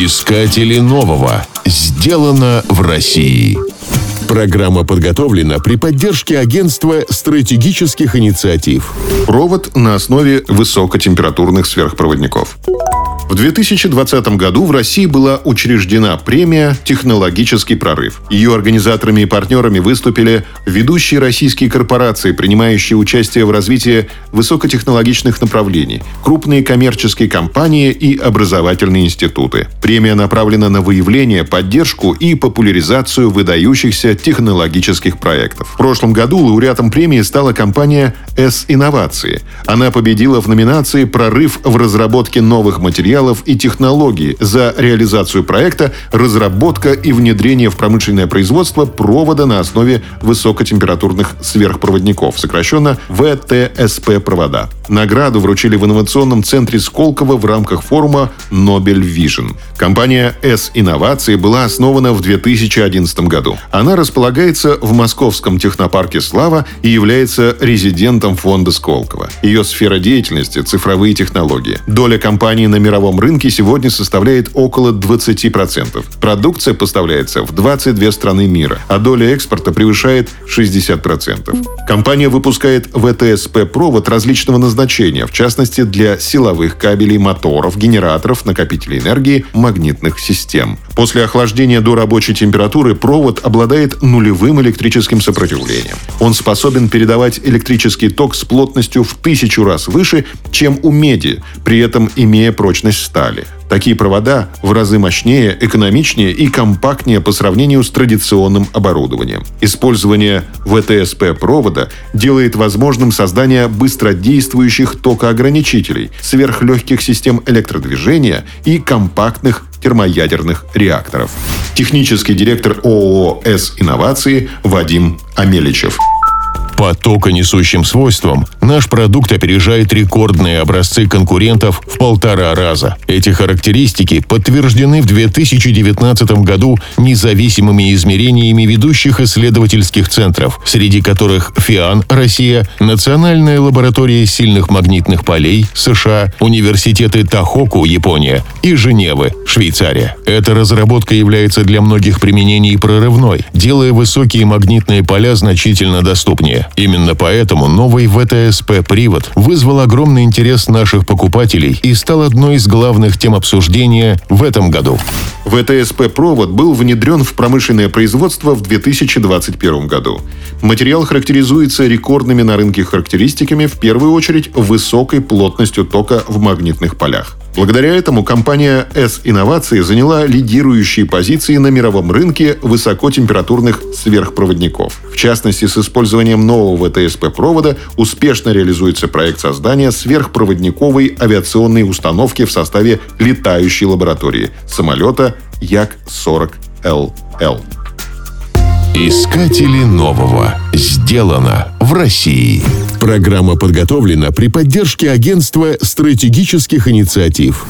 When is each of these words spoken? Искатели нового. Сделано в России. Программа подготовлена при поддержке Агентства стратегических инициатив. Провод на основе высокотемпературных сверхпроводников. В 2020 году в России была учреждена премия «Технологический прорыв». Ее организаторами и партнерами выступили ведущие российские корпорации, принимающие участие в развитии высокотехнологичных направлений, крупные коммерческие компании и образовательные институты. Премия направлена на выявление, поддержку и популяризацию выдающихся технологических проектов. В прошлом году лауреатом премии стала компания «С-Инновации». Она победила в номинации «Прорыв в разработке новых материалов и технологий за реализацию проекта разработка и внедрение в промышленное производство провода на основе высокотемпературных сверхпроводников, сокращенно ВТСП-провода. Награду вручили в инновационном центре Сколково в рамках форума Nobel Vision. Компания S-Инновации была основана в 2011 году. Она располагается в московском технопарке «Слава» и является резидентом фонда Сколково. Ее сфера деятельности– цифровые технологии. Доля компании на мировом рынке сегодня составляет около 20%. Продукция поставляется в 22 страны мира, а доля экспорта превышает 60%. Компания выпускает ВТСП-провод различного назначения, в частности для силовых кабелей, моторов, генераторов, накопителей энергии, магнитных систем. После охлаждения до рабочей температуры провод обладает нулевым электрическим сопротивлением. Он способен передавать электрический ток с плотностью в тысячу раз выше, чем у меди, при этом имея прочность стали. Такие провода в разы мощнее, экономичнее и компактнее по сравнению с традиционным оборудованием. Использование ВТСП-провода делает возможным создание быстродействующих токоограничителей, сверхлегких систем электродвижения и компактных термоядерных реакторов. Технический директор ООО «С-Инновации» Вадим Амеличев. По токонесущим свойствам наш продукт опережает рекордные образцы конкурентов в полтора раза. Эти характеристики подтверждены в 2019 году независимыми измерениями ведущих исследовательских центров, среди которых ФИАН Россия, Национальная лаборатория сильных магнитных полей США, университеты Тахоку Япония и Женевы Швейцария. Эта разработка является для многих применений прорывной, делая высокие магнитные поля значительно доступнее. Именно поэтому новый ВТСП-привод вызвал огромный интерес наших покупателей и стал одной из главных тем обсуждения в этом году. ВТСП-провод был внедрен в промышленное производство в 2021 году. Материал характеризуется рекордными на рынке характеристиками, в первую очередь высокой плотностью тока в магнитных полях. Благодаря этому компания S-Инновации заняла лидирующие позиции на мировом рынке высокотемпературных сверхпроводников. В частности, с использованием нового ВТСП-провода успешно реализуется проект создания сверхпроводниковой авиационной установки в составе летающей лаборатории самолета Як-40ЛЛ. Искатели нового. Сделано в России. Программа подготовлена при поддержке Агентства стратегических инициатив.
Искатели 0.00 0.78
нового. 0.78 1.44
Сделано 1.66 2.64
в 2.68 2.82
России. 2.82 3.58
Программа 4.38 4.84
подготовлена 4.84 5.58
при 5.58 5.74
поддержке 5.74 6.38
Агентства 6.38 7.02
стратегических 7.10 8.14
инициатив. 8.14 8.92
Провод 9.26 9.74
на 9.74 9.96
основе 9.96 10.44
высокотемпературных 10.46 11.66
сверхпроводников. 11.66 12.56
В 13.28 13.34
2020 13.34 14.28
году 14.36 14.64
в 14.64 14.70
России 14.70 15.04
была 15.04 15.38
учреждена 15.44 16.16
премия 16.16 16.74
«Технологический 16.82 17.74
прорыв». 17.74 18.22
Ее 18.30 18.54
организаторами 18.54 19.20
и 19.20 19.26
партнерами 19.26 19.80
выступили 19.80 20.44
ведущие 20.64 21.20
российские 21.20 21.70
корпорации, 21.70 22.32
принимающие 22.32 22.96
участие 22.96 23.44
в 23.44 23.50
развитии 23.50 24.08
высокотехнологичных 24.32 25.42
направлений, 25.42 26.02
крупные 26.24 26.62
коммерческие 26.62 27.28
компании 27.28 27.90
и 27.90 28.16
образовательные 28.16 29.04
институты. 29.04 29.68
Премия 29.82 30.14
направлена 30.14 30.70
на 30.70 30.80
выявление, 30.80 31.44
поддержку 31.44 32.12
и 32.14 32.34
популяризацию 32.34 33.28
выдающихся 33.28 34.14
технологических 34.28 35.16
проектов. 35.16 35.70
В 35.72 35.78
прошлом 35.78 36.12
году 36.12 36.36
лауреатом 36.36 36.90
премии 36.90 37.22
стала 37.22 37.54
компания 37.54 38.14
«С-Инновации». 38.36 39.40
Она 39.64 39.90
победила 39.90 40.42
в 40.42 40.48
номинации 40.48 41.04
«Прорыв 41.04 41.60
в 41.64 41.74
разработке 41.78 42.42
новых 42.42 42.78
материалов 42.78 43.42
и 43.46 43.56
технологий 43.56 44.36
за 44.38 44.74
реализацию 44.76 45.44
проекта 45.44 45.92
разработка 46.12 46.92
и 46.92 47.12
внедрение 47.12 47.70
в 47.70 47.76
промышленное 47.78 48.26
производство 48.26 48.84
провода 48.84 49.46
на 49.46 49.60
основе 49.60 50.02
высокотемпературных 50.20 51.34
сверхпроводников, 51.40 52.38
сокращенно 52.38 52.98
ВТСП-провода. 53.08 54.68
Награду 54.88 55.40
вручили 55.40 55.76
в 55.76 55.86
инновационном 55.86 56.42
центре 56.42 56.80
Сколково 56.80 57.38
в 57.38 57.44
рамках 57.46 57.82
форума 57.82 58.30
Nobel 58.50 59.00
Vision. 59.00 59.56
Компания 59.78 60.34
S-Инновации 60.42 61.36
была 61.36 61.64
основана 61.64 62.12
в 62.12 62.20
2011 62.20 63.20
году. 63.20 63.56
Она 63.70 63.96
располагается 64.08 64.78
в 64.80 64.94
московском 64.94 65.58
технопарке 65.58 66.22
«Слава» 66.22 66.64
и 66.80 66.88
является 66.88 67.54
резидентом 67.60 68.36
фонда 68.36 68.70
Сколково. 68.70 69.28
Ее 69.42 69.64
сфера 69.64 69.98
деятельности– 69.98 70.62
цифровые 70.62 71.12
технологии. 71.12 71.78
Доля 71.86 72.16
компании 72.16 72.64
на 72.66 72.76
мировом 72.76 73.20
рынке 73.20 73.50
сегодня 73.50 73.90
составляет 73.90 74.48
около 74.54 74.92
20%. 74.92 76.02
Продукция 76.22 76.72
поставляется 76.72 77.42
в 77.42 77.52
22 77.52 78.10
страны 78.12 78.46
мира, 78.46 78.78
а 78.88 78.98
доля 78.98 79.28
экспорта 79.34 79.72
превышает 79.72 80.30
60%. 80.46 81.66
Компания 81.86 82.30
выпускает 82.30 82.86
ВТСП-провод 82.94 84.08
различного 84.08 84.56
назначения, 84.56 85.26
в 85.26 85.32
частности 85.32 85.82
для 85.82 86.18
силовых 86.18 86.78
кабелей, 86.78 87.18
моторов, 87.18 87.76
генераторов, 87.76 88.46
накопителей 88.46 89.00
энергии, 89.00 89.44
магнитных 89.52 90.18
систем. 90.18 90.78
После 90.98 91.22
охлаждения 91.22 91.80
до 91.80 91.94
рабочей 91.94 92.34
температуры 92.34 92.96
провод 92.96 93.38
обладает 93.44 94.02
нулевым 94.02 94.60
электрическим 94.60 95.20
сопротивлением. 95.20 95.94
Он 96.18 96.34
способен 96.34 96.88
передавать 96.88 97.38
электрический 97.44 98.08
ток 98.08 98.34
с 98.34 98.44
плотностью 98.44 99.04
в 99.04 99.14
тысячу 99.14 99.62
раз 99.62 99.86
выше, 99.86 100.24
чем 100.50 100.80
у 100.82 100.90
меди, 100.90 101.40
при 101.64 101.78
этом 101.78 102.10
имея 102.16 102.50
прочность 102.50 103.00
стали. 103.00 103.46
Такие 103.68 103.94
провода 103.94 104.48
в 104.62 104.72
разы 104.72 104.98
мощнее, 104.98 105.56
экономичнее 105.60 106.32
и 106.32 106.48
компактнее 106.48 107.20
по 107.20 107.32
сравнению 107.32 107.82
с 107.84 107.90
традиционным 107.90 108.66
оборудованием. 108.72 109.44
Использование 109.60 110.44
ВТСП-провода 110.64 111.90
делает 112.14 112.56
возможным 112.56 113.12
создание 113.12 113.68
быстродействующих 113.68 115.00
токоограничителей, 115.00 116.10
сверхлегких 116.20 117.02
систем 117.02 117.42
электродвижения 117.46 118.44
и 118.64 118.78
компактных 118.78 119.64
термоядерных 119.82 120.66
реакторов. 120.74 121.30
Технический 121.74 122.34
директор 122.34 122.80
ООО 122.82 123.42
«С-Инновации» 123.44 124.50
Вадим 124.64 125.18
Амеличев. 125.36 125.98
По 126.78 126.94
токонесущим 126.94 127.84
свойствам 127.84 128.46
наш 128.60 128.88
продукт 128.88 129.32
опережает 129.32 129.92
рекордные 129.92 130.60
образцы 130.60 131.08
конкурентов 131.08 131.82
в 131.84 131.98
полтора 131.98 132.54
раза. 132.54 132.96
Эти 133.08 133.30
характеристики 133.30 134.20
подтверждены 134.20 135.02
в 135.02 135.06
2019 135.06 136.30
году 136.44 136.78
независимыми 136.96 137.92
измерениями 137.94 138.62
ведущих 138.62 139.18
исследовательских 139.18 140.08
центров, 140.08 140.60
среди 140.64 141.02
которых 141.02 141.52
ФИАН 141.58 142.04
Россия, 142.08 142.64
Национальная 142.78 143.60
лаборатория 143.60 144.24
сильных 144.24 144.70
магнитных 144.70 145.24
полей 145.24 145.66
США, 145.74 146.32
университеты 146.38 147.24
Тахоку 147.24 147.86
Япония 147.86 148.44
и 148.62 148.76
Женевы 148.76 149.32
Швейцария. 149.48 150.14
Эта 150.26 150.54
разработка 150.54 151.16
является 151.16 151.64
для 151.64 151.80
многих 151.80 152.20
применений 152.20 152.78
прорывной, 152.78 153.44
делая 153.52 153.92
высокие 153.92 154.46
магнитные 154.46 155.02
поля 155.02 155.34
значительно 155.34 156.02
доступнее. 156.02 156.67
Именно 156.76 157.14
поэтому 157.14 157.66
новый 157.66 158.06
ВТСП-привод 158.06 159.30
вызвал 159.34 159.80
огромный 159.80 160.22
интерес 160.22 160.68
наших 160.68 161.06
покупателей 161.06 161.78
и 161.82 161.94
стал 161.94 162.22
одной 162.22 162.56
из 162.56 162.66
главных 162.66 163.18
тем 163.18 163.34
обсуждения 163.34 164.20
в 164.28 164.42
этом 164.42 164.70
году. 164.70 164.98
ВТСП-провод 165.44 166.50
был 166.50 166.74
внедрен 166.74 167.24
в 167.24 167.32
промышленное 167.34 167.88
производство 167.88 168.54
в 168.54 168.62
2021 168.62 169.86
году. 169.86 170.20
Материал 170.62 171.04
характеризуется 171.04 171.86
рекордными 171.86 172.42
на 172.42 172.56
рынке 172.56 172.84
характеристиками, 172.84 173.66
в 173.66 173.78
первую 173.78 174.12
очередь 174.12 174.54
высокой 174.54 175.20
плотностью 175.20 175.84
тока 175.84 176.22
в 176.28 176.38
магнитных 176.38 176.96
полях. 176.96 177.36
Благодаря 177.58 177.96
этому 177.96 178.22
компания 178.22 178.86
S-Инновации 178.94 179.80
заняла 179.80 180.24
лидирующие 180.26 181.06
позиции 181.06 181.56
на 181.56 181.66
мировом 181.66 182.12
рынке 182.12 182.56
высокотемпературных 182.62 183.82
сверхпроводников. 183.96 185.00
В 185.12 185.16
частности, 185.16 185.64
с 185.64 185.76
использованием 185.76 186.46
нового 186.46 186.88
ВТСП-провода 186.88 187.76
успешно 187.96 188.50
реализуется 188.50 189.08
проект 189.08 189.40
создания 189.40 189.90
сверхпроводниковой 189.90 191.16
авиационной 191.20 191.82
установки 191.82 192.44
в 192.44 192.52
составе 192.52 193.00
летающей 193.18 193.86
лаборатории 193.86 194.50
самолета 194.68 195.34
Як-40ЛЛ. 195.60 197.60
Искатели 198.94 199.82
нового. 199.82 200.54
Сделано 200.72 201.72
в 201.80 201.92
России. 201.92 202.62
Программа 203.00 203.56
подготовлена 203.56 204.32
при 204.32 204.48
поддержке 204.48 205.10
Агентства 205.10 205.76
стратегических 205.80 206.88
инициатив. 206.88 207.64